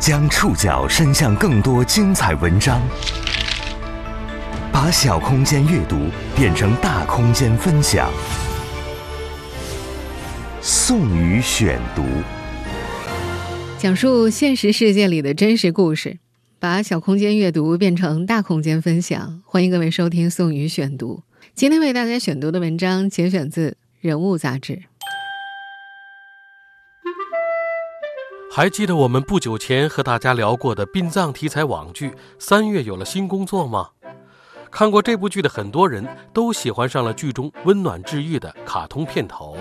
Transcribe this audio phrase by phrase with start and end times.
[0.00, 2.80] 将触角伸向更多精彩文章，
[4.72, 6.06] 把小空间阅读
[6.36, 8.08] 变成大空间分享。
[10.62, 12.04] 宋宇选读，
[13.76, 16.18] 讲述现实世界里的真实故事，
[16.60, 19.42] 把小空间阅读变成大空间分享。
[19.44, 21.24] 欢迎各位收听宋宇选读。
[21.56, 23.70] 今天为大家选读的文章节选自
[24.00, 24.82] 《人物》杂志。
[28.58, 32.10] 还记得我们不久前和大家聊过的殡葬题材网剧
[32.40, 33.90] 《三月有了新工作》吗？
[34.68, 39.56] 看过这部剧的很多人都喜欢上了剧中温暖治愈的卡通片头。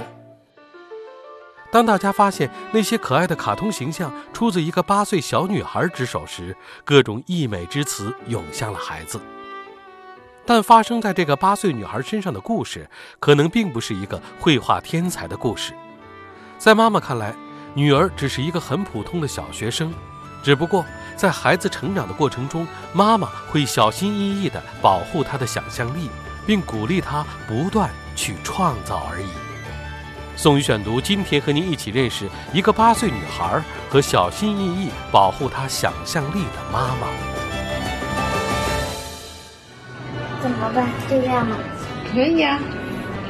[1.71, 9.21] 当大家发现那些可爱的卡通形象出自一个八岁小女孩之手时，各种溢美之词涌向了孩子。
[10.43, 12.89] 但发生在这个八岁女孩身上的故事，
[13.19, 15.71] 可能并不是一个绘画天才的故事。
[16.57, 17.35] 在妈妈看来，
[17.77, 19.93] 女儿只是一个很普通的小学生，
[20.41, 20.83] 只不过
[21.15, 26.09] 在孩子成长的过程中，妈妈会小心翼翼地保护她的想象力，
[26.47, 29.27] 并鼓励她不断去创造而已。
[30.35, 37.07] 宋宇选读，今天和您一起认识一个八岁女孩和小心翼翼保护她想象力的妈妈。
[40.41, 40.87] 怎么办？
[41.07, 41.55] 就这样吗？
[42.11, 42.59] 可以啊，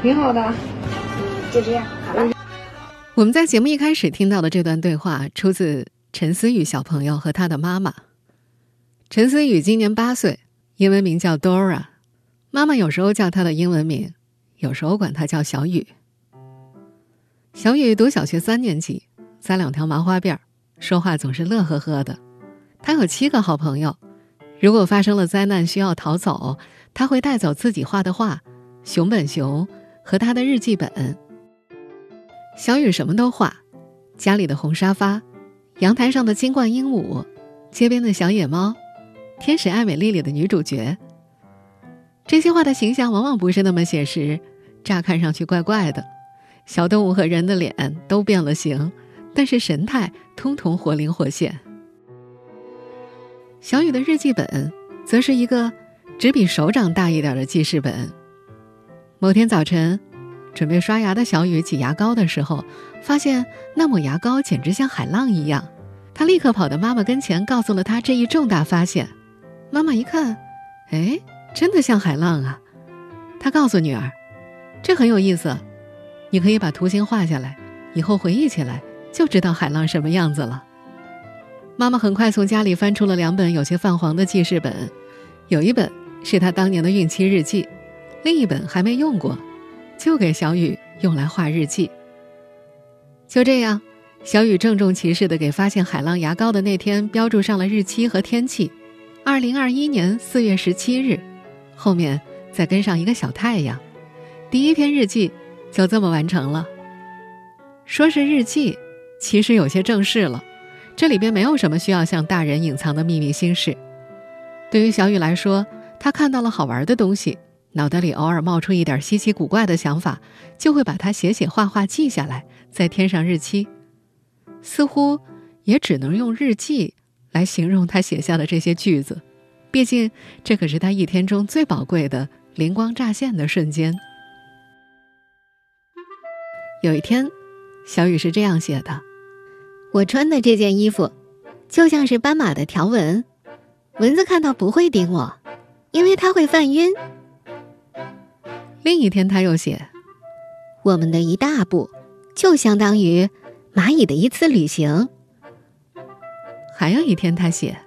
[0.02, 0.42] 挺好的。
[0.42, 1.86] 嗯，就这样。
[3.18, 7.92] 我们在节目一开始听到的这段对话，出自陈思雨小朋友和他的妈妈。
[9.10, 10.38] 陈思雨今年八岁，
[10.76, 11.86] 英文名叫 Dora，
[12.52, 14.14] 妈妈有时候叫她的英文名，
[14.58, 15.88] 有时候管她叫小雨。
[17.56, 19.08] 小雨读小学三年级，
[19.40, 20.42] 扎两条麻花辫儿，
[20.78, 22.20] 说话总是乐呵呵的。
[22.84, 23.98] 她有七个好朋友，
[24.60, 26.60] 如果发生了灾难需要逃走，
[26.94, 28.44] 他会带走自己画的画、
[28.84, 29.68] 熊本熊
[30.04, 31.18] 和他的日记本。
[32.58, 33.56] 小雨什么都画，
[34.18, 35.22] 家里的红沙发，
[35.78, 37.24] 阳台上的金冠鹦鹉，
[37.70, 38.74] 街边的小野猫，
[39.40, 40.98] 天使艾美丽里的女主角。
[42.26, 44.40] 这些画的形象往往不是那么写实，
[44.84, 46.04] 乍看上去怪怪的，
[46.66, 48.92] 小动物和人的脸都变了形，
[49.36, 51.60] 但是神态通通活灵活现。
[53.62, 54.74] 小雨的日记本，
[55.06, 55.72] 则是一个
[56.18, 58.12] 只比手掌大一点的记事本。
[59.20, 60.00] 某天早晨。
[60.58, 62.66] 准备刷牙的小雨挤牙膏的时候，
[63.04, 63.46] 发现
[63.76, 65.64] 那抹牙膏简直像海浪一样。
[66.16, 69.08] 他立刻跑到妈妈跟前，告诉了她这一重大发现。
[69.70, 70.36] 妈妈一看，
[70.90, 71.20] 哎，
[71.54, 72.60] 真的像海浪啊！
[73.40, 74.12] 他告诉女儿
[74.82, 75.56] ：“这很有意思，
[76.32, 77.56] 你可以把图形画下来，
[77.94, 78.82] 以后回忆起来
[79.14, 80.64] 就知道海浪什么样子了。”
[81.78, 84.74] 妈妈很快从家里翻出了两本有些泛黄的记事本，
[85.50, 85.92] 有一本
[86.24, 87.70] 是她当年的孕期日记，
[88.24, 89.38] 另一本还没用过。
[89.98, 91.90] 就给小雨用来画日记。
[93.28, 93.82] 就这样，
[94.24, 98.72] 小雨郑重其事地给发现海浪牙膏的那天标注上了日期和天气，
[99.26, 101.20] 二零二一年四月十七日，
[101.76, 102.22] 后面
[102.52, 103.78] 再跟上一个小太阳。
[104.50, 105.32] 第一篇日记
[105.72, 106.66] 就这么完成了。
[107.86, 108.78] 说是日记，
[109.20, 110.44] 其实有些正式了，
[110.96, 113.76] 这里边没有什么需要向大人隐藏的秘密心事。
[114.72, 115.66] 对于小雨来说，
[116.00, 117.38] 他看到了好玩的东西。
[117.78, 120.20] 脑袋里偶尔冒出一点稀奇古怪的想法，
[120.58, 123.68] 就会把它写写画画记下来，再添上日期。
[124.64, 125.20] 似乎
[125.64, 126.96] 也只能用日记
[127.32, 129.22] 来形容他写下的这些句子，
[129.70, 130.10] 毕竟
[130.44, 133.94] 这可是他一天中最宝贵的灵光乍现的瞬间。
[136.82, 137.30] 有一天，
[137.86, 139.02] 小雨是这样写的
[139.94, 141.12] ：“我穿的这件衣服，
[141.70, 143.24] 就像是斑马的条纹，
[144.00, 145.38] 蚊子看到不会叮我，
[145.92, 146.92] 因为它会犯晕。”
[148.88, 149.90] 另一天，他又写
[150.82, 151.90] ：“我们的一大步，
[152.34, 153.30] 就相当于
[153.74, 155.10] 蚂蚁的一次旅行。
[156.74, 157.80] ”还有一天，他写：“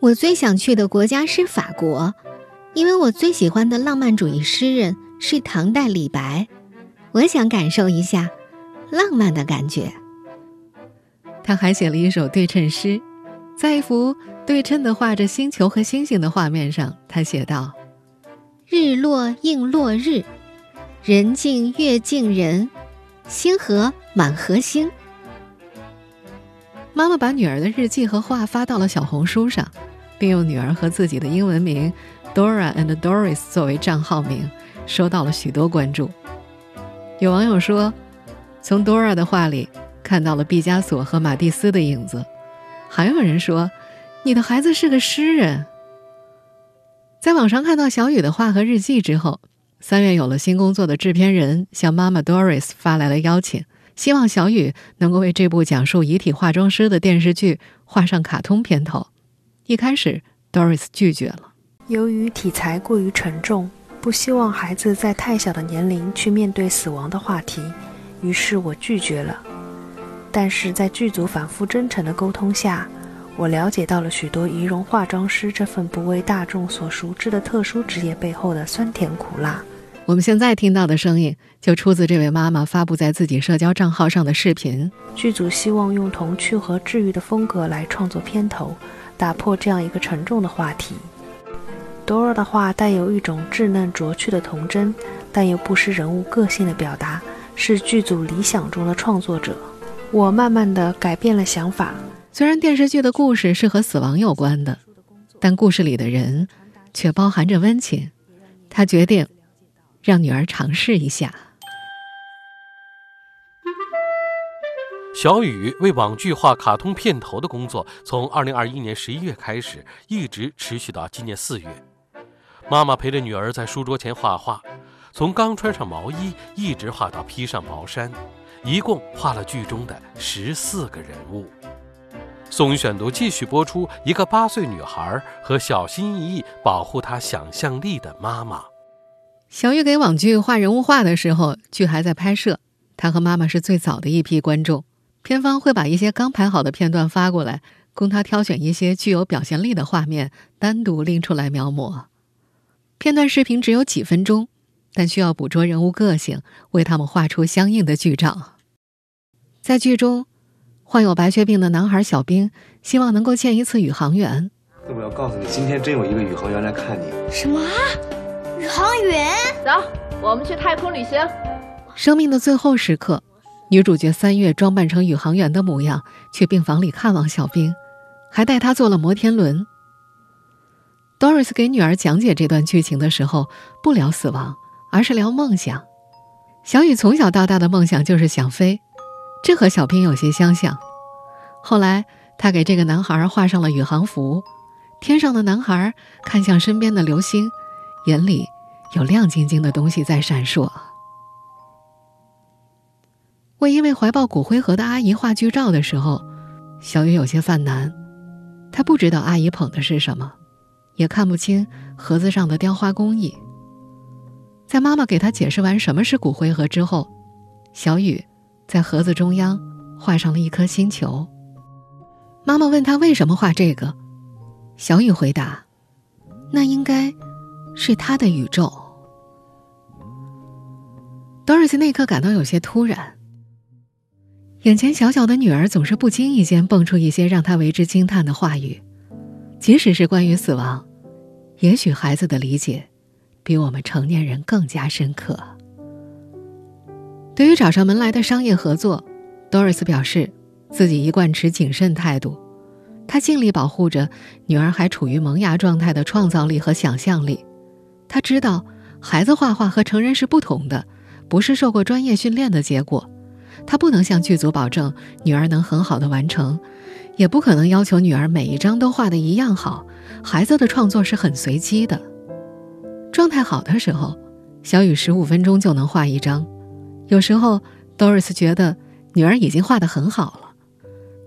[0.00, 2.14] 我最想去的国家是法国，
[2.72, 6.48] 因为我最喜欢的浪漫主义诗人是唐代李白，
[7.12, 8.30] 我想感受一下
[8.90, 9.92] 浪漫的感觉。”
[11.44, 12.98] 他还写了一首对称诗，
[13.54, 17.70] 在一幅对称的画着星球和星星的画面上，他写道。
[18.68, 20.24] 日落映落日，
[21.04, 22.68] 人静月静人，
[23.28, 24.90] 星河满河星。
[26.92, 29.64] 妈妈把女儿的日记和画发到了小红书上，
[30.18, 31.92] 并用女儿和自己的英文名
[32.34, 34.50] Dora and Doris 作为账号名，
[34.84, 36.10] 收到了许多关注。
[37.20, 37.94] 有网友说，
[38.60, 39.68] 从 Dora 的画里
[40.02, 42.26] 看到了毕加索和马蒂斯的影子，
[42.88, 43.70] 还有人说，
[44.24, 45.64] 你的孩子是个诗人。
[47.26, 49.40] 在网上看到小雨的画和日记之后，
[49.80, 53.64] 三月有了新工作的制片人向妈妈 Doris 发来了邀请，
[53.96, 59.08] 希望小雨能够为这部讲述遗体化妆师的电视剧画上卡通片头。
[59.66, 61.48] 一开始，Doris 拒绝了，
[61.88, 63.68] 由于题材过于沉重，
[64.00, 67.60] 不希望孩子在太小的年龄去面对死亡的话题，
[68.22, 69.36] 于是我拒绝了。
[70.30, 72.88] 但是在剧组反复真诚的沟通下，
[73.36, 79.62] 我了解到了许多仪容化妆师这份不为大众所熟知的特殊职业背后的酸甜苦辣。
[80.06, 84.90] 我们现在听到的声音，就出自这位妈妈发布在自己社交账号上的视频。
[85.14, 88.74] 剧组希望用童趣和治愈的风格来创作片头，
[89.16, 90.94] 打破这样一个沉重的话题。
[92.06, 94.94] Dora 的话带有一种稚嫩拙趣的童真，
[95.32, 97.20] 但又不失人物个性的表达，
[97.56, 99.56] 是剧组理想中的创作者。
[100.12, 101.92] 我慢慢的改变了想法。
[102.36, 104.78] 虽然电视剧的故事是和死亡有关的，
[105.40, 106.48] 但故事里的人
[106.92, 108.10] 却包含着温情。
[108.68, 109.26] 他决定。
[110.02, 111.34] 让女儿尝试一下。
[115.14, 121.66] 小雨为网剧画卡通片头的工作，从二零二一年十一月开始，一直持续到今年四月。
[122.70, 124.62] 妈妈陪着女儿在书桌前画画，
[125.10, 128.12] 从刚穿上毛衣一直画到披上毛衫，
[128.62, 131.46] 一共画了剧中的十四个人物。
[132.56, 138.64] 宋选读继续播出：一个八岁女孩和小心翼翼保护她想象力的妈妈。
[139.50, 142.58] 小雨给网剧画人物画的时候，剧还在拍摄，
[142.96, 144.86] 她和妈妈是最早的一批观众。
[145.22, 147.60] 片方会把一些刚拍好的片段发过来，
[147.92, 152.04] 供她挑选一些具有表现力的画面，单独拎出来描摹。
[152.96, 154.48] 片段视频只有几分钟，
[154.94, 158.54] 但需要捕捉人物个性，为他们画出相应的剧照。
[159.60, 160.24] 在剧中，
[160.88, 164.50] 患有白血病的男孩小兵希望能够见一次宇航员。
[164.88, 167.04] 我要告诉你，今天真有一个宇航员来看你。
[167.28, 167.60] 什么？
[168.56, 169.26] 宇航员，
[169.64, 169.70] 走，
[170.22, 171.18] 我们去太空旅行。
[171.96, 173.20] 生命的最后时刻，
[173.68, 177.74] 女主角三月装扮成宇航员的模样，去病房里看望小兵，
[178.30, 179.66] 还带他坐了摩天轮。
[181.18, 183.48] Doris 给女儿讲解这段剧情的时候，
[183.82, 184.54] 不聊死亡，
[184.92, 185.82] 而是聊梦想。
[186.62, 188.80] 小雨从小到大的梦想就是想飞，
[189.46, 190.76] 这和小兵有些相像。
[191.62, 192.04] 后来，
[192.36, 194.42] 他给这个男孩画上了宇航服，
[195.00, 195.94] 天上的男孩
[196.24, 197.48] 看向身边的流星。
[198.06, 198.44] 眼里
[198.96, 200.68] 有亮晶晶的东西在闪烁。
[203.58, 206.20] 为一位怀抱骨灰盒的阿姨画剧照的时候，
[206.80, 207.94] 小雨有些犯难。
[208.72, 210.32] 她不知道阿姨捧的是什么，
[210.96, 211.64] 也看不清
[211.96, 213.32] 盒子上的雕花工艺。
[214.66, 217.08] 在妈妈给她解释完什么是骨灰盒之后，
[217.72, 218.24] 小雨
[218.66, 219.60] 在盒子中央
[219.98, 221.26] 画上了一颗星球。
[222.44, 223.94] 妈妈问他为什么画这个，
[224.76, 225.64] 小雨回答
[226.52, 227.12] ：“那应该……”
[227.78, 228.72] 是他的宇宙。
[231.44, 233.18] Doris 那刻感到有些突然。
[234.62, 238.82] 眼前小小的女儿总是不经意间蹦出一些让她为之惊叹的话语，
[239.60, 240.84] 即使是关于死亡，
[241.58, 242.88] 也许孩子的理解
[243.42, 245.38] 比我们成年人更加深刻。
[247.36, 249.04] 对于找上门来的商业合作
[249.50, 250.32] ，Doris 表示
[250.70, 252.34] 自己一贯持谨慎态度，
[253.06, 254.08] 她尽力保护着
[254.46, 257.44] 女儿还处于萌芽状态的创造力和想象力。
[258.08, 258.64] 他知道，
[259.00, 260.86] 孩子画画和成人是不同的，
[261.28, 263.06] 不是受过专业训练的结果。
[263.66, 266.58] 他不能向剧组保证女儿能很好的完成，
[267.16, 269.84] 也不可能要求女儿每一张都画的一样好。
[270.24, 272.00] 孩子的创作是很随机的，
[273.12, 274.16] 状态好的时候，
[274.62, 276.46] 小雨十五分钟就能画一张。
[277.08, 277.60] 有时候
[277.98, 278.76] ，Doris 觉得
[279.14, 280.50] 女儿已经画得很好了，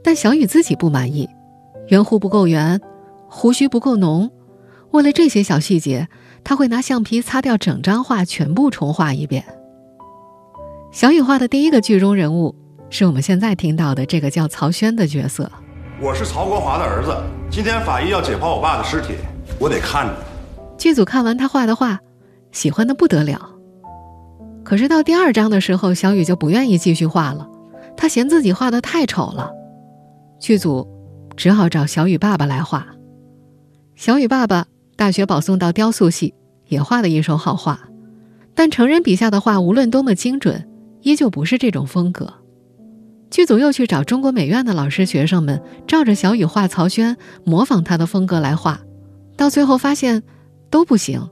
[0.03, 1.29] 但小雨自己不满意，
[1.87, 2.79] 圆弧不够圆，
[3.27, 4.31] 胡须不够浓。
[4.91, 6.07] 为了这些小细节。
[6.41, 9.43] 他会拿橡皮擦掉整张画，全部重画一遍。
[10.89, 12.55] 小雨画的第一个剧中人物，
[12.89, 15.51] 是我们现在听到的这个叫曹轩的角色。
[16.01, 17.13] 我是曹国华的儿子，
[17.51, 19.15] 今天法医要解剖我爸的尸体，
[19.59, 20.15] 我得看着。
[20.77, 21.99] 剧组看完他画的画，
[22.53, 23.48] 喜欢的不得了。
[24.69, 27.49] 可是到第二章的时候，小雨就不愿意继续画了，
[27.97, 29.51] 他嫌自己画的太丑了。
[30.39, 30.87] 剧组
[31.35, 32.85] 只好找小雨爸爸来画。
[33.95, 34.67] 小雨爸爸。
[34.95, 36.33] 大学保送到雕塑系，
[36.67, 37.79] 也画的一手好画，
[38.53, 40.67] 但成人笔下的画无论多么精准，
[41.01, 42.33] 依旧不是这种风格。
[43.31, 48.81] 剧组又去找中国美院的老师、学生们，照着小雨画曹轩，模仿他的风格来画，
[49.37, 50.21] 到最后发现
[50.69, 51.25] 都不行，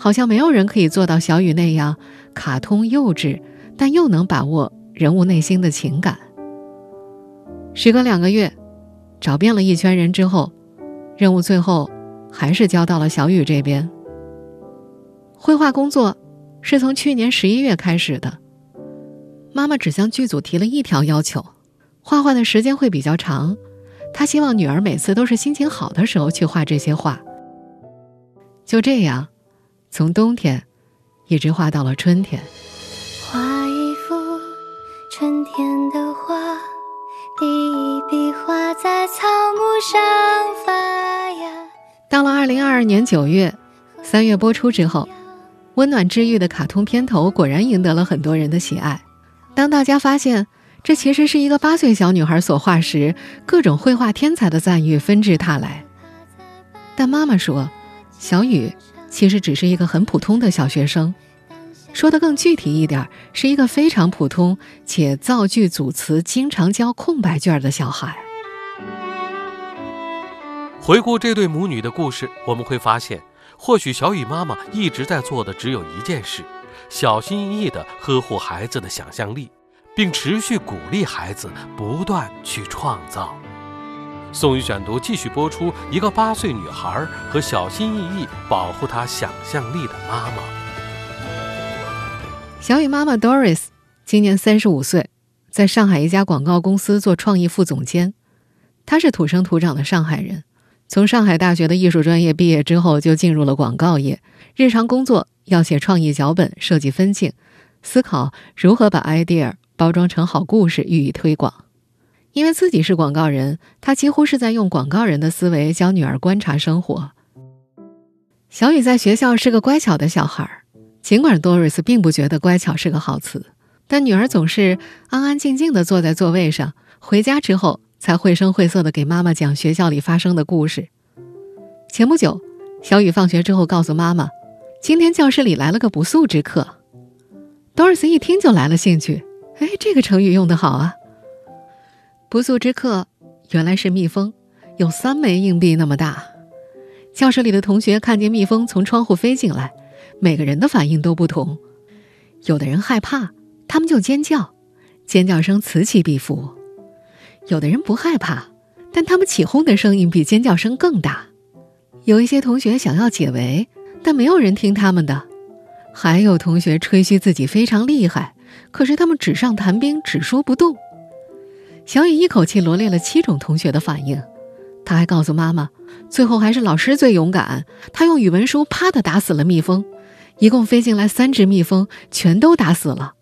[0.00, 1.96] 好像没有人可以做到小雨那样
[2.34, 3.40] 卡通幼稚，
[3.76, 6.18] 但又能把握人物内心的情感。
[7.74, 8.52] 时隔两个月，
[9.20, 10.50] 找遍了一圈人之后，
[11.16, 11.88] 任务最后。
[12.32, 13.90] 还是交到了小雨这边。
[15.34, 16.16] 绘画工作
[16.62, 18.38] 是从去年十一月开始的。
[19.52, 21.44] 妈妈只向剧组提了一条要求：
[22.00, 23.56] 画画的时间会比较长。
[24.14, 27.20] 她希望女儿每次都是心情好的时候去画这些画。
[28.64, 29.26] 就这样，
[29.92, 30.62] 从冬天
[31.26, 32.40] 一直画到了春天。
[33.28, 34.14] 画一幅
[35.10, 36.36] 春天的画，
[37.38, 40.00] 第一笔画在草木上
[40.64, 40.72] 发
[41.32, 41.50] 芽。
[42.08, 43.52] 到了二零二二年九月，
[44.00, 45.08] 三月播出之后，
[45.74, 49.02] 温暖治愈的卡通片头果然赢得了很多人的喜爱。
[49.56, 50.46] 当大家发现
[50.84, 55.84] 这其实是一个八岁小女孩所画时，各种绘画天才的赞誉纷至沓来。
[56.94, 57.68] 但妈妈说，
[58.18, 58.72] 小雨
[59.10, 61.14] 其实只是一个很普通的小学生。
[61.92, 68.16] 说的更具体一点，是一个非常普通且造句组词经常交空白卷的小孩。
[70.80, 73.20] 回顾这对母女的故事，我们会发现，
[73.58, 76.44] 或许小雨妈妈一直在做的只有一件事。
[76.88, 79.50] 小心翼翼地呵护孩子的想象力，
[79.94, 83.36] 并持续鼓励孩子不断去创造。
[84.32, 90.36] 宋宇选读继续播出：一个八岁女孩和小心翼翼保护她想象力的妈妈。
[92.60, 93.64] 小雨妈妈 Doris
[94.04, 95.10] 今年三十五岁，
[95.50, 98.14] 在上海一家广告公司做创意副总监。
[98.86, 100.44] 她是土生土长的上海人，
[100.86, 104.20] 从上海大学的艺术专业毕业之后，就进入了广告业，
[104.54, 105.26] 日常工作。
[105.46, 107.32] 要写创意脚本，设计分镜，
[107.82, 111.52] 思考如何把 idea 包装成好故事予以推广。
[112.32, 117.10] 因为自己是广告人，他几乎是在用广告人的思维教女儿观察生活。
[118.48, 120.62] 小雨在学校是个乖巧的小孩儿，
[121.02, 123.46] 尽管 Doris 并不觉得乖巧是个好词，
[123.86, 130.88] 但女儿总是安安静静地坐在座位上，回家之后才绘声绘色地给妈妈讲学校里发生的故事。
[131.92, 132.40] 前不久，
[132.82, 134.28] 小雨放学之后告诉妈妈。
[134.80, 136.66] 今天教室里来了个不速之客
[137.76, 139.24] ，Doris 一听就来了兴趣。
[139.58, 140.94] 哎，这个成语用得好啊！
[142.30, 143.08] 不速之客
[143.50, 144.32] 原来是蜜蜂，
[144.76, 146.22] 有三枚硬币那么大。
[147.12, 149.72] 教室里的同学看见蜜蜂从窗户飞进来，
[150.20, 151.58] 每个人的反应都不同。
[152.44, 153.32] 有的人害怕，
[153.66, 154.54] 他们就尖叫，
[155.06, 156.54] 尖叫声此起彼伏；
[157.48, 158.46] 有的人不害怕，
[158.92, 161.26] 但他们起哄的声音比尖叫声更大。
[162.04, 163.68] 有一些同学想要解围。
[164.02, 165.24] 但没有人听他们的，
[165.92, 168.34] 还有同学吹嘘自己非常厉害，
[168.70, 170.74] 可是他们纸上谈兵，只说不动。
[171.86, 174.22] 小雨一口气罗列了七种同学的反应，
[174.84, 175.70] 他还告诉妈妈，
[176.08, 179.84] 最后还是老师最勇敢，他用语文书啪的打死了蜜蜂，
[180.38, 183.14] 一共飞进来三只蜜蜂，全都打死了。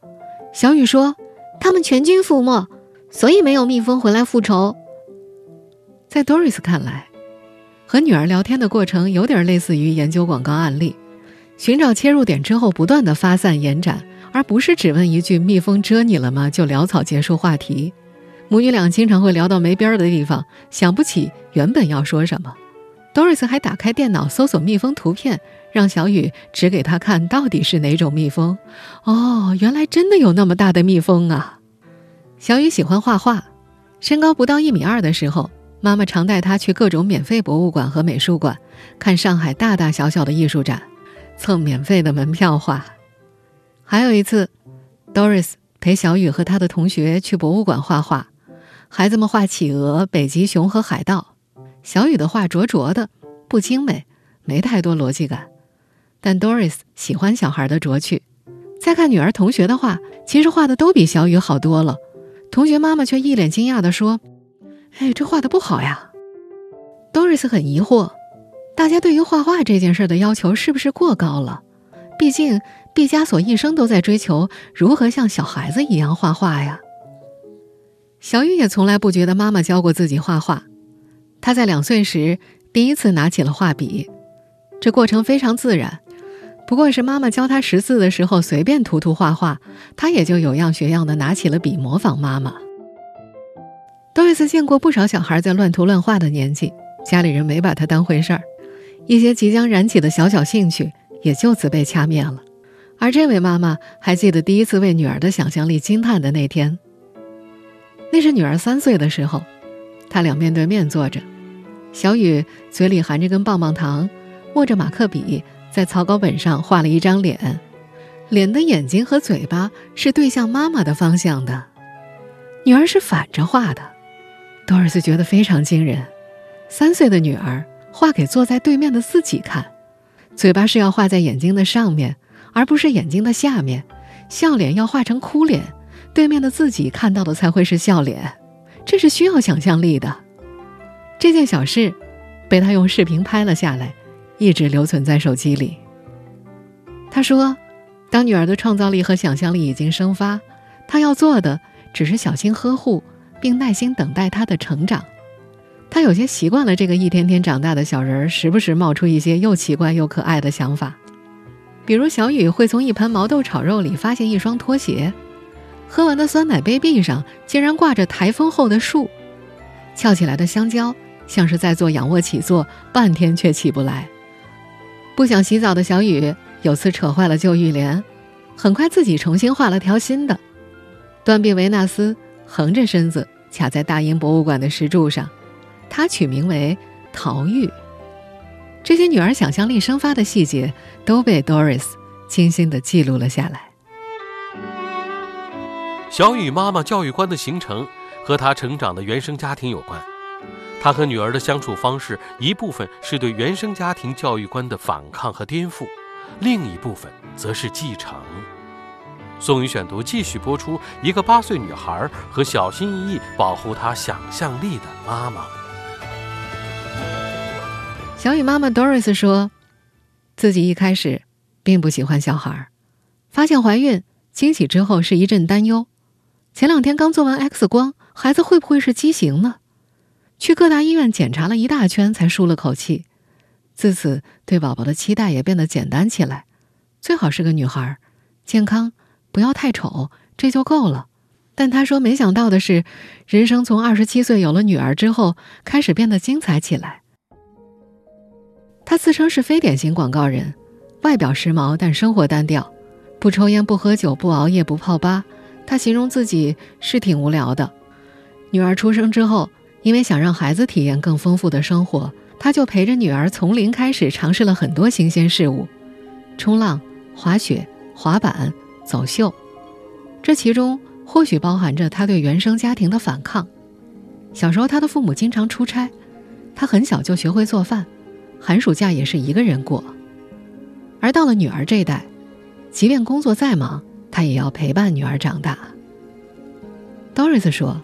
[0.53, 1.15] 小雨说，
[1.61, 2.67] 他们全军覆没，
[3.11, 4.77] 所以没有蜜蜂回来复仇。
[6.09, 7.07] 在 Doris 看来。
[7.91, 10.95] 和女儿聊天的过程有点类似于研究广告案例，
[11.57, 17.95] 寻找切入点之后不断的发散延展，而不是只问一句“蜜蜂蛰你了吗”就潦草结束话题。
[18.49, 22.55] 母女俩经常会聊到没边儿的地方，想不起原本要说什么。
[23.15, 25.41] Doris 还打开电脑搜索蜜蜂图片，
[25.73, 28.57] 让小雨指给他看到底是哪种蜜蜂。
[29.05, 31.59] 哦，原来真的有那么大的蜜蜂啊！
[32.39, 33.45] 小雨喜欢画画，
[34.01, 35.51] 身高不到一米二的时候。
[35.81, 38.59] 妈妈常带他去各种免费博物馆和美术馆，
[38.99, 40.83] 看上海大大小小的艺术展，
[41.37, 42.85] 蹭免费的门票画。
[43.85, 44.51] 还有一次
[45.15, 48.27] ，Doris 陪小雨和他的同学去博物馆画画，
[48.89, 51.35] 孩子们画企鹅、北极熊和海盗，
[51.83, 53.09] 小雨的画拙拙的，
[53.49, 54.07] 不精美，
[54.45, 55.49] 没太多逻辑感。
[56.21, 58.23] 但 Doris 喜欢小孩的拙趣。
[58.81, 61.97] 再看女儿同学的画，其实画的都比小雨好多了。
[62.51, 64.21] 同学妈妈却一脸惊讶地说。
[64.99, 66.11] 哎，这画的不好呀
[67.13, 68.11] ！Doris 很疑惑，
[68.75, 71.63] 大家对于画画这件事的要求是不是过高了？
[72.19, 72.61] 毕竟
[72.95, 76.81] 毕加索一生都在追求如何像小孩子一样画画呀。
[78.21, 80.65] 小雨也从来不觉得妈妈教过自己画画，
[81.41, 82.39] 她在两岁时
[82.73, 84.11] 第一次拿起了画笔，
[84.81, 86.01] 这过程非常自然，
[86.67, 89.61] 不过是妈妈教她识字的时候随便涂涂画画，
[89.97, 92.55] 他也就有样学样的拿起了笔模仿妈妈。
[94.15, 96.73] 多瑞斯见过不少小孩在乱涂乱画的年纪，
[97.07, 98.43] 家里人没把他当回事儿，
[99.07, 102.43] 一些即将燃起的小小兴趣也就此被掐灭了。
[102.99, 106.81] 而这位妈妈还记得第一次为女儿的想象力惊叹的那天，
[108.11, 109.43] 那是女儿三岁的时候，
[110.09, 111.21] 他俩面对面坐着，
[111.93, 114.09] 小雨嘴里含着根棒棒糖，
[114.55, 117.61] 握着马克笔在草稿本上画了一张脸，
[118.29, 121.65] 脸的眼睛和嘴巴是对向妈妈的方向的，
[122.65, 123.83] 女儿是反着画的。
[124.67, 126.05] 多尔斯觉得非常惊人，
[126.69, 129.65] 三岁的女儿画给坐在对面的自己看，
[130.37, 132.17] 嘴巴是要画在眼睛的上面，
[132.53, 133.85] 而不是眼睛的下面，
[134.29, 135.63] 笑脸要画成哭脸，
[136.19, 138.33] 对面的自己看到的才会是笑脸，
[138.85, 140.17] 这是需要想象力的。
[141.17, 141.95] 这件小事
[142.49, 143.95] 被他用视频拍了下来，
[144.37, 145.77] 一直留存在手机里。
[147.09, 147.57] 他说
[148.11, 150.41] ：“当女儿的创造力和想象力已经生发，
[150.89, 151.61] 他要做的
[151.95, 153.01] 只是小心呵护，
[153.41, 155.05] 并耐心等待她的成长。
[155.89, 160.97] 他有些习惯了这个一天天长大的小人儿，时不时冒出一些又奇怪又可爱的想法。
[161.87, 165.13] 比如，小雨会从一盘毛豆炒肉里发现一双拖鞋，
[165.89, 169.09] 喝完的酸奶杯壁上竟然挂着台风后的树，
[169.97, 170.95] 翘起来的香蕉
[171.27, 174.09] 像是在做仰卧起坐，半天却起不来。
[175.17, 178.03] 不想洗澡的小雨。”有次扯坏了旧浴帘，
[178.57, 180.37] 很快自己重新画了条新的。
[181.23, 185.31] 断臂维纳斯横着身子卡在大英博物馆的石柱上，
[185.89, 186.77] 他取名为
[187.13, 187.71] 陶玉。
[188.83, 191.85] 这些女儿想象力生发的细节都被 Doris
[192.29, 193.68] 精心的记录了下来。
[196.11, 197.87] 小雨妈妈教育观的形成
[198.25, 200.03] 和她成长的原生家庭有关，
[200.81, 205.87] 她和女儿的相处方式一部分是对原生家庭教育观的反抗和颠覆。
[206.41, 208.15] 另一部分则是继承。
[209.39, 215.45] 宋宇选读继续播出：一个八岁女孩和小心翼翼保护她想象力的妈妈。
[218.17, 219.51] 小雨妈妈 Doris 说，
[220.37, 221.23] 自己一开始
[221.63, 222.69] 并不喜欢小孩，
[223.31, 225.87] 发现怀孕惊喜之后是一阵担忧。
[226.59, 229.59] 前两天刚做完 X 光，孩子会不会是畸形呢？
[230.41, 233.05] 去各大医院检查了一大圈，才舒了口气。
[233.77, 236.47] 自此，对宝宝的期待也变得简单起来，
[237.01, 237.99] 最好是个女孩，
[238.45, 238.93] 健康，
[239.31, 241.07] 不要太丑，这就够了。
[241.55, 242.83] 但他说，没想到的是，
[243.29, 247.03] 人生从二十七岁有了女儿之后，开始变得精彩起来。
[248.85, 250.53] 他自称是非典型广告人，
[251.03, 252.75] 外表时髦，但生活单调，
[253.21, 255.25] 不抽烟，不喝酒，不熬夜，不泡吧。
[255.69, 257.71] 他形容自己是挺无聊的。
[258.51, 259.51] 女儿出生之后，
[259.83, 262.11] 因为想让孩子体验更丰富的生活。
[262.41, 265.69] 他就陪着女儿从零开始尝试了很多新鲜事物，
[266.39, 266.81] 冲浪、
[267.15, 268.55] 滑雪、滑板、
[268.87, 269.35] 走秀，
[270.23, 273.47] 这其中或许包含着他对原生家庭的反抗。
[274.33, 275.91] 小时候，他的父母经常出差，
[276.55, 277.85] 他很小就学会做饭，
[278.41, 279.85] 寒暑假也是一个人过。
[281.01, 282.07] 而到了女儿这一代，
[282.71, 283.83] 即便工作再忙，
[284.19, 285.57] 他也要陪伴女儿长大。
[287.15, 287.81] Doris 说，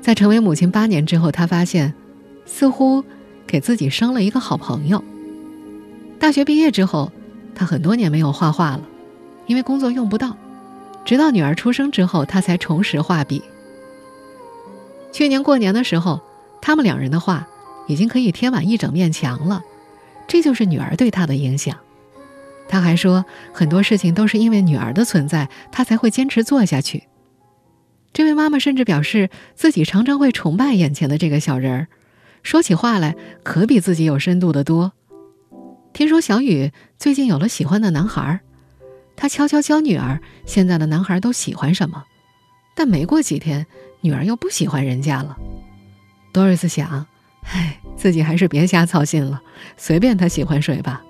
[0.00, 1.92] 在成为母亲八年之后，他发现，
[2.46, 3.04] 似乎。
[3.46, 5.04] 给自己生了一个好朋友。
[6.18, 7.12] 大学毕业之后，
[7.54, 8.80] 他很多年没有画画了，
[9.46, 10.34] 因为工作用不到。
[11.04, 13.42] 直到女儿出生之后，他才重拾画笔。
[15.12, 16.22] 去年过年的时候，
[16.62, 17.46] 他们两人的画
[17.86, 19.62] 已经可以贴满一整面墙了。
[20.26, 21.76] 这就是女儿对他的影响。
[22.68, 27.04] 他还说，很多事情都是因为女儿的存在，他才会坚持做下去。
[28.12, 31.86] 这位妈妈甚至表示，自己常常会崇拜眼前的这个小人儿。
[32.42, 34.92] 说起话来可比自己有深度的多。
[35.92, 38.40] 听说小雨最近有了喜欢的男孩，
[39.16, 42.04] 他悄悄教女儿现在的男孩都喜欢什么，
[42.76, 43.66] 但没过几天，
[44.00, 45.36] 女儿又不喜欢人家了。
[46.32, 47.06] Doris 想，
[47.42, 49.42] 唉，自己还是别瞎操心了，
[49.76, 51.02] 随便他喜欢谁吧。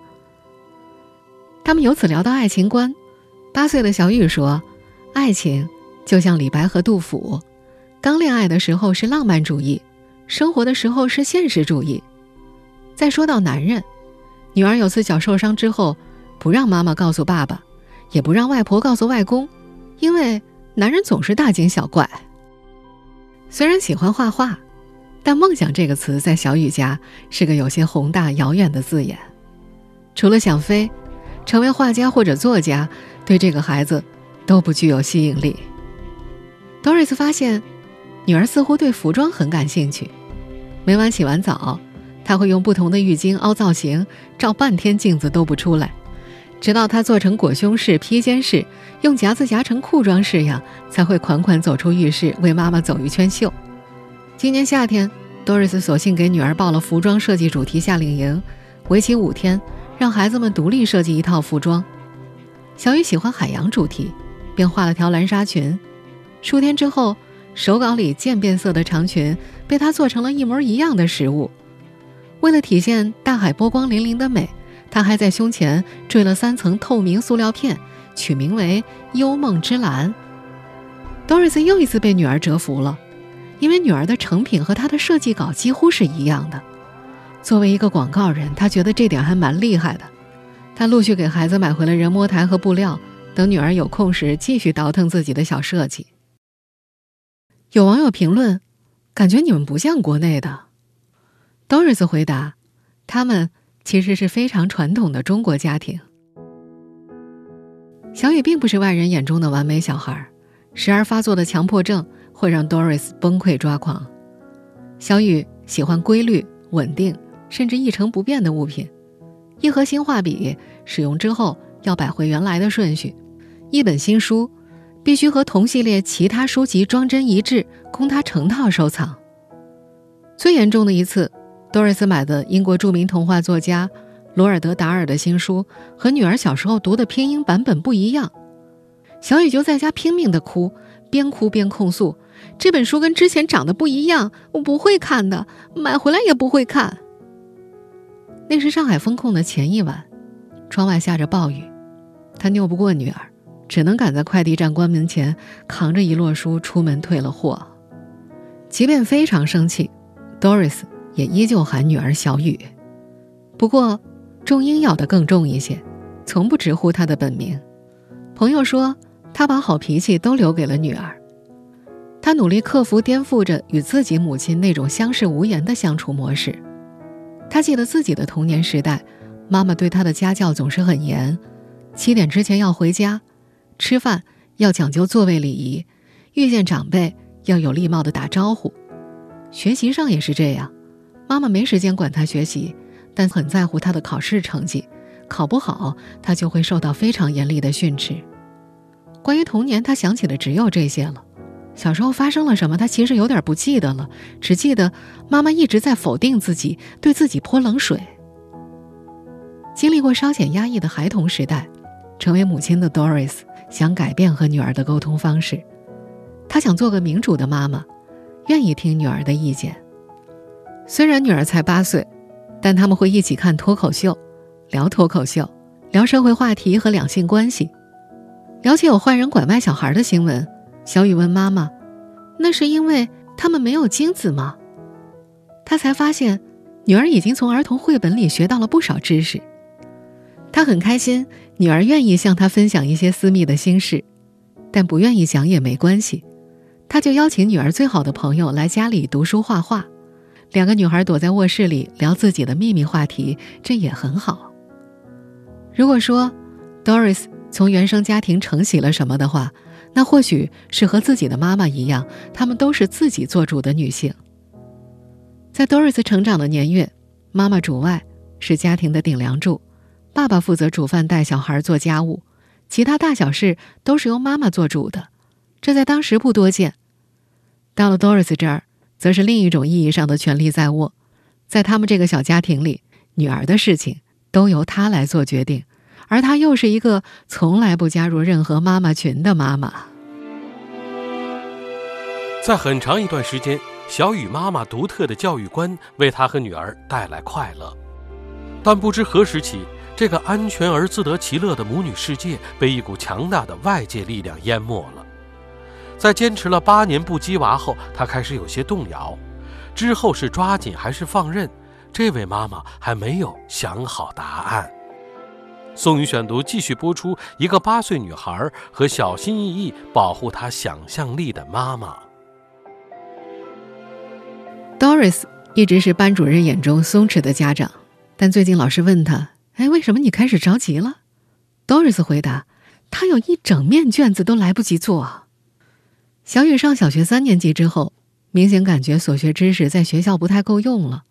[1.66, 2.94] 他们由此聊到爱情观，
[3.52, 4.62] 八岁的小雨说
[5.12, 5.68] ：“爱情
[6.04, 7.40] 就像李白和杜甫，
[8.00, 9.82] 刚恋爱的时候是浪漫主义。”
[10.28, 12.00] 生活的时候是现实主义。
[12.94, 13.82] 再说到男人，
[14.52, 15.96] 女儿有次脚受伤之后，
[16.38, 17.60] 不让妈妈告诉爸爸，
[18.12, 19.48] 也不让外婆告诉外公，
[19.98, 20.40] 因为
[20.76, 22.08] 男人总是大惊小怪。
[23.50, 24.56] 虽然喜欢画画，
[25.24, 26.96] 但梦想这个词在小雨家
[27.28, 29.18] 是个有些宏大遥远的字眼。
[30.14, 30.88] 除了想飞，
[31.46, 32.86] 成为画家或者作家，
[33.24, 34.04] 对这个孩子
[34.44, 35.56] 都不具有吸引力。
[36.82, 37.62] Doris 发现。
[38.28, 40.10] 女儿似乎对服装很感兴趣，
[40.84, 41.78] 每晚洗完澡，
[42.24, 44.04] 她会用不同的浴巾凹造型，
[44.36, 45.92] 照半天镜子都不出来，
[46.60, 48.66] 直到她做成裹胸式、披肩式，
[49.02, 53.52] 用夹子夹成裤装式样，才会款款走出浴室为妈妈走一圈秀。
[54.36, 55.08] 今年夏天
[55.44, 58.42] ，Doris 索性给女儿报了服装设计主题夏令营，
[58.88, 59.60] 为期五天，
[59.98, 61.84] 让孩子们独立设计一套服装。
[62.76, 64.12] 小雨喜欢海洋主题，
[64.54, 65.78] 便画了条蓝纱裙。
[66.42, 67.16] 数天之后。
[67.58, 69.34] 手稿里渐变色的长裙
[69.66, 71.50] 被他做成了一模一样的实物。
[72.40, 74.46] 为了体现大海波光粼粼的美，
[74.90, 77.78] 他还在胸前缀了三层透明塑料片，
[78.14, 80.14] 取名为“幽梦之蓝”。
[81.26, 82.98] Doris 又一次被女儿折服了，
[83.58, 86.62] 因为女儿的成品和她的设计稿几乎是一样的。
[87.46, 90.00] 作为一个广告人，他觉得这点还蛮厉害的。
[90.74, 92.98] 他陆续给孩子买回了人模台和布料，
[93.36, 96.08] 等女儿有空时继续倒腾自己的小设计。
[97.70, 98.60] 有网友评论
[99.14, 100.62] ：“感觉你们不像国内的。
[101.68, 102.56] ”Doris 回答
[103.06, 103.50] ：“他们
[103.84, 106.00] 其实是非常传统的中国家庭。”
[108.12, 110.28] 小雨并不是外人眼中的完美小孩，
[110.74, 114.04] 时而发作的强迫症会让 Doris 崩溃抓狂。
[114.98, 117.16] 小雨喜欢规律、稳定，
[117.48, 118.88] 甚至一成不变的物品。
[119.60, 123.14] 一盒新画笔使用之后要摆回原来的顺序，
[123.70, 124.50] 一本新书。
[125.04, 129.16] 必须和同系列其他书籍装帧一致，供他成套收藏。
[130.36, 131.30] 最严重的一次
[131.72, 133.88] 多瑞斯买的英国著名童话作家
[134.34, 135.64] 罗尔德·达尔的新书
[135.96, 138.32] 和女儿小时候读的拼音版本不一样，
[139.20, 140.72] 小雨就在家拼命的哭，
[141.08, 142.16] 边哭边控诉
[142.58, 146.98] ：“这本书跟之前长得不一样，我不会看的，买回来也不会看。”
[148.48, 150.04] 那是上海封控的前一晚，
[150.70, 151.64] 窗外下着暴雨，
[152.38, 153.20] 他拗不过女儿。
[153.68, 155.34] 只能赶在快递站关门前，
[155.66, 157.66] 扛着一摞书出门退了货。
[158.68, 159.90] 即便非常生气
[160.40, 160.82] ，Doris
[161.14, 162.56] 也依旧喊女儿小雨。
[163.58, 164.00] 不过，
[164.44, 165.82] 重音咬得更重一些，
[166.24, 167.60] 从不直呼她的本名。
[168.36, 168.94] 朋友说，
[169.34, 171.20] 他把好脾气都留给了女儿。
[172.22, 176.56] 他努力克服颠覆着与自己母亲那种相视无言的相处模式。
[177.48, 179.02] 他记得自己的童年时代，
[179.48, 181.38] 妈妈对他的家教总是很严，
[181.94, 183.20] 七点之前要回家。
[183.78, 184.22] 吃饭
[184.56, 185.84] 要讲究座位礼仪，
[186.34, 188.72] 遇见长辈要有礼貌的打招呼。
[189.50, 190.72] 学习上也是这样，
[191.28, 192.74] 妈妈没时间管他学习，
[193.14, 194.86] 但很在乎他的考试成绩。
[195.28, 198.14] 考不好，他就会受到非常严厉的训斥。
[199.22, 201.22] 关于童年，他想起的只有这些了。
[201.76, 204.08] 小时候发生了什么，他其实有点不记得了，
[204.40, 204.90] 只记得
[205.28, 208.00] 妈妈一直在否定自己，对自己泼冷水。
[209.76, 211.68] 经历过稍显压抑的孩童时代，
[212.18, 213.42] 成为母亲的 Doris。
[213.68, 215.60] 想改变和女儿的沟通方式，
[216.48, 217.84] 她想做个民主的妈妈，
[218.46, 219.76] 愿意听女儿的意见。
[220.86, 222.06] 虽然女儿才八岁，
[222.62, 224.16] 但他们会一起看脱口秀，
[224.70, 225.50] 聊脱口秀，
[225.90, 227.68] 聊社会话题和两性关系。
[228.62, 230.46] 聊起有坏人拐卖小孩的新闻，
[230.86, 231.70] 小雨问妈妈
[232.40, 234.56] ：“那是因为他们没有精子吗？”
[235.66, 236.40] 他才发现，
[236.84, 239.42] 女儿已经从儿童绘本里学到了不少知识。
[240.52, 244.04] 他很开心，女儿愿意向他分享一些私密的心事，
[244.70, 246.24] 但不愿意讲也没关系。
[246.88, 249.84] 他就邀请女儿最好的朋友来家里读书画画，
[250.52, 254.52] 两个女孩躲在卧室里聊自己的秘密话题，这也很好。
[255.74, 256.32] 如果说
[256.84, 259.52] Doris 从原生家庭承袭了什么的话，
[259.96, 264.12] 那或许是和自己的妈妈一样，她们都是自己做主的女性。
[265.54, 266.92] 在 Doris 成长的年月，
[267.32, 268.04] 妈妈主外，
[268.38, 269.62] 是家庭的顶梁柱。
[270.12, 272.22] 爸爸负责煮饭、带小孩、做家务，
[272.68, 275.08] 其他大小事都是由妈妈做主的，
[275.62, 276.74] 这在当时不多见。
[277.74, 278.64] 到了 Doris 这儿，
[278.98, 280.92] 则是另一种意义上的权力在握，
[281.46, 282.82] 在他们这个小家庭里，
[283.14, 285.64] 女儿的事情都由她来做决定，
[286.08, 289.72] 而她又是一个从来不加入任何妈妈群的妈妈。
[292.44, 297.76] 在很长一段时间，小雨妈妈独特的教育观为她和女儿带来快乐，
[298.62, 299.60] 但不知何时起。
[299.96, 305.06] 这个安全而自得其乐的母女世界被一股强大的外界力量淹没了。
[305.96, 309.16] 在坚持了八年不鸡娃后，她开始有些动摇。
[309.74, 311.48] 之后是抓紧还是放任？
[311.92, 314.70] 这位妈妈还没有想好答案。
[315.76, 321.98] 宋宇选读继续播出：一个八岁女孩和小心翼翼保护她想象力的妈妈。
[324.78, 327.70] Doris 一直是班主任眼中松弛的家长，
[328.16, 329.30] 但最近老师问她。
[329.56, 331.00] 哎，为什么你开始着急了
[331.66, 332.46] ？Doris 回答
[332.90, 335.26] ：“他有一整面卷子都来不及做啊。”
[336.24, 337.92] 小雨上小学三年级之后，
[338.30, 341.04] 明显感觉所学知识在学校不太够用了。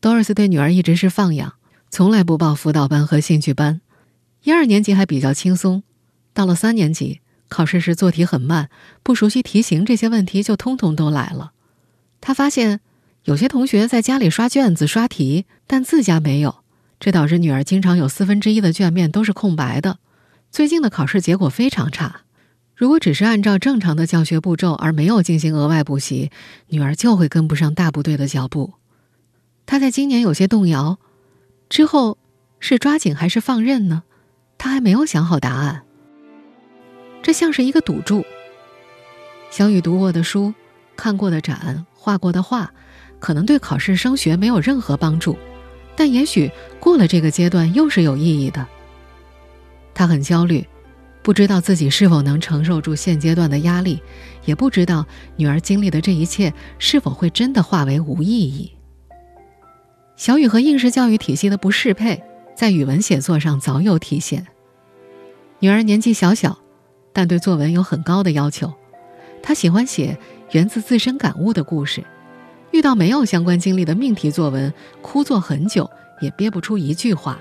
[0.00, 1.54] Doris 对女儿一直是放养，
[1.90, 3.80] 从来不报辅导班和兴趣班。
[4.42, 5.82] 一二年级还比较轻松，
[6.32, 8.70] 到了三年级，考试时做题很慢，
[9.02, 11.52] 不熟悉题型，这些问题就通通都来了。
[12.20, 12.80] 他发现
[13.24, 16.56] 有些同学在家里刷卷子、刷题，但自家没有。
[16.98, 19.98] 这导致女儿经常有四分之一的卷面都是空白的，
[20.50, 22.22] 最近的考试结果非常差。
[22.74, 26.30] 如果只是按照正常的教学步骤而没有进行额外补习，
[26.68, 28.74] 女儿就会跟不上大部队的脚步。
[29.66, 30.98] 他在今年有些动摇，
[31.68, 32.18] 之后
[32.58, 34.02] 是抓紧还是放任呢？
[34.62, 35.82] 他还没有想好答案。
[37.20, 38.24] 这像是一个赌注。
[39.50, 40.54] 小雨读过的书、
[40.94, 42.70] 看过的展、画过的画，
[43.18, 45.36] 可能对考试升学没有任何帮助。
[45.96, 46.48] 但也许
[46.78, 48.64] 过了这个阶段又是有意义的。
[49.92, 50.64] 他很焦虑，
[51.24, 54.00] 不知道自己是否能承受住现阶段的压力，
[54.44, 58.70] 也不知道女儿经历的这一切是否会真的化为无意义。
[60.14, 62.22] 小雨和应试教育体系的不适配，
[62.54, 64.46] 在语文写作上早有体现。
[65.58, 66.58] 女儿年纪小小，
[67.12, 68.72] 但对作文有很高的要求，
[69.42, 70.18] 她喜欢写
[70.50, 72.02] 源自自身感悟的故事。
[72.70, 75.88] 遇到没有相关经历的命题作文，枯坐很久
[76.20, 77.38] 也憋不出一句话。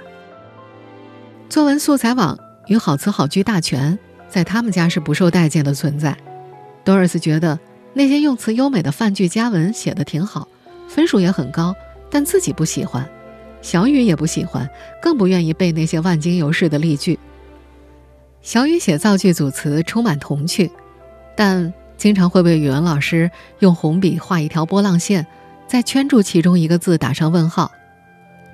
[1.50, 3.98] 作文素材网与好词好句大全
[4.28, 6.18] 在他们家是不受待见的存在。
[6.84, 7.60] Doris 觉得
[7.94, 10.48] 那些用词优美的范句佳文写得挺好，
[10.88, 11.76] 分数也很高，
[12.10, 13.10] 但自己不喜欢，
[13.62, 14.70] 小雨也不喜欢，
[15.02, 17.20] 更不愿意背那些万金油式的例句。
[18.42, 20.72] 小雨写造句组词充满童趣，
[21.36, 21.74] 但。
[21.98, 25.28] 经常会被语文老师用红笔画一条波浪线，
[25.68, 27.72] 再圈住其中一个字打上问号。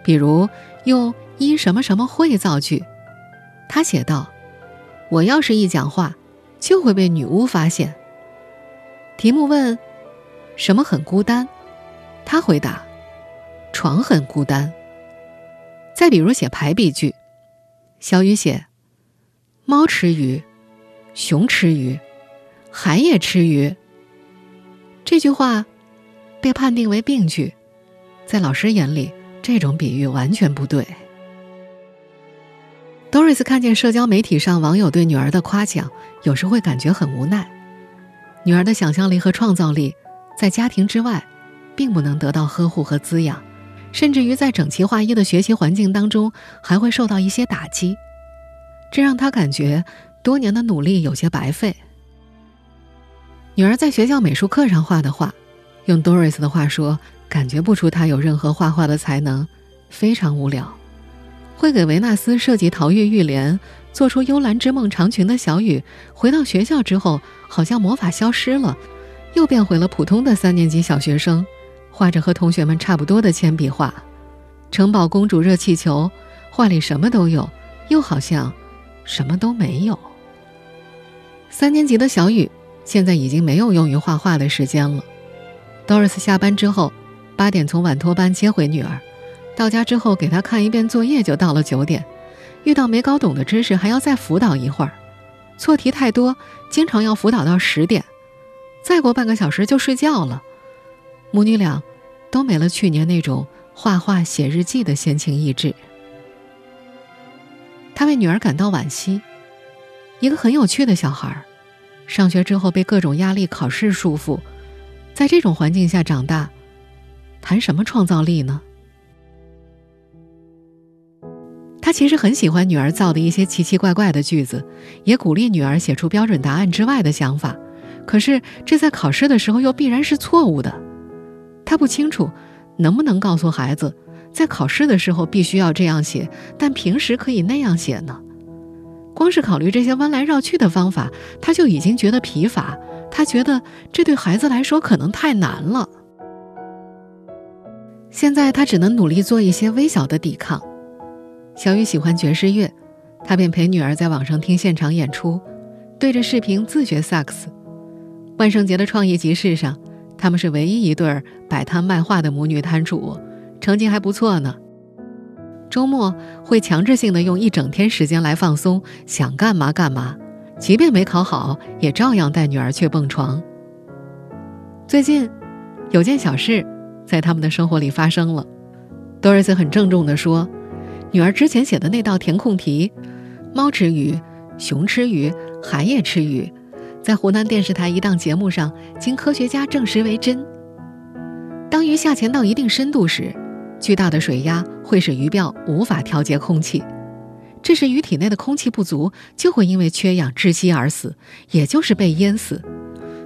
[0.03, 0.49] 比如
[0.83, 2.83] 用“因什么什么会”造句，
[3.69, 4.27] 他写道
[5.09, 6.13] ：“我要是一讲话，
[6.59, 7.95] 就会被女巫发现。”
[9.15, 9.79] 题目问
[10.57, 11.47] ：“什么很孤单？”
[12.27, 12.83] 他回答
[13.71, 14.69] ：“床很孤单。”
[15.97, 17.15] 再比如写排比句，
[17.99, 18.67] 小雨写
[19.65, 20.43] ：“猫吃鱼，
[21.15, 21.99] 熊吃鱼。”
[22.69, 23.75] 海也吃鱼。
[25.03, 25.65] 这句话
[26.39, 27.51] 被判定为病句，
[28.27, 30.85] 在老师眼里，这种比喻完全不对。
[33.09, 35.89] Doris 看见社交媒体上网友对女儿的夸奖，
[36.21, 37.49] 有时会感觉很无奈。
[38.43, 39.95] 女儿的想象力和创造力
[40.37, 41.25] 在家庭之外，
[41.75, 43.41] 并不能得到呵护和滋养，
[43.91, 47.97] 甚至于在整齐划一的学习环境当中，还会受到一些打击。
[48.91, 49.83] 这让他感觉
[50.23, 51.75] 多年的努力有些白费。
[53.55, 55.33] 女儿在学校美术课上画的画，
[55.85, 59.47] 用 Doris 的话说，感觉不出她有任何画画的才能，
[59.89, 60.71] 非常无聊。
[61.55, 63.59] 会给维纳斯设计桃玉玉莲，
[63.91, 67.19] 做出幽兰之梦长裙的小雨，回到学校之后，
[67.49, 68.77] 好像魔法消失了，
[69.33, 71.43] 又变回了普通的三年级小学生，
[71.97, 73.91] 画着和同学们差不多的铅笔画。
[74.69, 76.11] 城堡公主热气球，
[76.51, 77.49] 画里什么都有，
[77.89, 78.53] 又好像
[79.03, 79.97] 什么都没有。
[81.49, 82.51] 三年级的小雨。
[82.85, 85.03] 现在已经没有用于画画的时间了。
[85.85, 86.93] Doris 下班之后，
[87.35, 89.01] 八点从晚托班接回女儿，
[89.57, 92.05] 到家之后给她看一遍作业，就到了九点。
[92.63, 94.93] 遇到没搞懂的知识，还要再辅导一会儿，
[95.57, 96.37] 错题太多，
[96.69, 98.05] 经常要辅导到十点。
[98.83, 100.41] 再过半个小时就睡觉了。
[101.37, 101.83] 母女俩
[102.31, 103.45] 都没了去年那种
[103.75, 105.75] 画画写日记的闲情逸致。
[107.93, 109.21] 他为女儿感到惋惜，
[110.19, 111.43] 一个很有趣的小孩。
[112.07, 114.39] 上学之后被各种压力、考试束缚，
[115.13, 116.49] 在这种环境下长大，
[117.39, 118.59] 谈什么创造力呢？
[121.79, 124.67] 他其实很喜欢女儿造的一些奇奇怪怪的句子，
[125.03, 127.55] 也鼓励女儿写出标准答案之外的想法。
[128.07, 130.86] 可是这在考试的时候又必然是错误的。
[131.67, 132.31] 他不清楚
[132.77, 133.93] 能不能告诉孩子，
[134.31, 138.17] 在考试的时候必须要这样写，但平时可以那样写呢？
[139.13, 142.77] 光是考虑这些弯来绕去的方法，他就已经觉得疲乏。
[143.11, 145.89] 他觉得这对孩子来说可能太难了。
[148.11, 150.61] 现在他只能努力做一些微小的抵抗。
[151.55, 152.71] 小雨喜欢爵士乐，
[153.25, 155.41] 他便陪女儿在网上听现场演出，
[155.99, 157.49] 对着视频自学萨克斯。
[158.37, 159.77] 万圣节的创意集市上，
[160.17, 163.17] 他们是唯一一对摆摊卖画的母女摊主，
[163.61, 164.55] 成绩还不错呢。
[165.69, 170.15] 周末会强制性的用一整天时间来放松，想干嘛干嘛，
[170.57, 173.41] 即便没考好，也照样带女儿去蹦床。
[174.87, 175.29] 最近，
[175.91, 176.65] 有件小事
[177.05, 178.45] 在他们的生活里发生了。
[179.21, 180.47] Doris 很郑重地说
[181.11, 182.91] ：“女儿之前写的那道填空题，
[183.53, 184.17] 猫吃鱼，
[184.57, 186.49] 熊吃鱼，海也吃鱼，
[187.07, 190.45] 在湖南电视台一档节目上，经科学家证实为真。
[191.71, 193.33] 当鱼下潜到一定深度时。”
[193.79, 196.83] 巨大的水压会使鱼鳔无法调节空气，
[197.61, 201.15] 这时鱼体内的空气不足，就会因为缺氧窒息而死，
[201.51, 202.61] 也就是被淹死。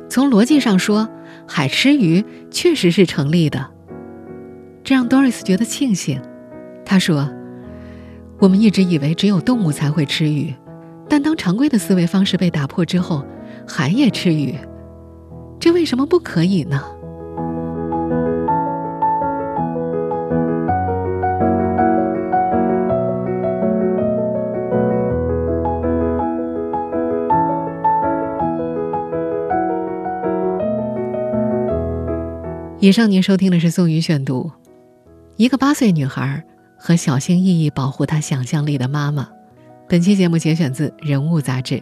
[0.07, 1.09] 从逻辑上说，
[1.47, 3.67] 海吃鱼确实是成立的。
[4.83, 6.21] 这让 Doris 觉得庆幸。
[6.85, 7.27] 他说
[8.37, 10.53] ：“我们一直以为只有动物才会吃鱼，
[11.09, 13.25] 但当常规的思维方式被打破之后，
[13.73, 14.53] 海也吃鱼，
[15.57, 16.83] 这为什么不可以呢？”
[32.79, 34.51] 以上您收听的是宋宇选读，
[35.37, 36.43] 一个八岁女孩
[36.77, 39.29] 和小心翼翼保护她想象力的妈妈。
[39.87, 41.81] 本期节目节选自《人物》杂志。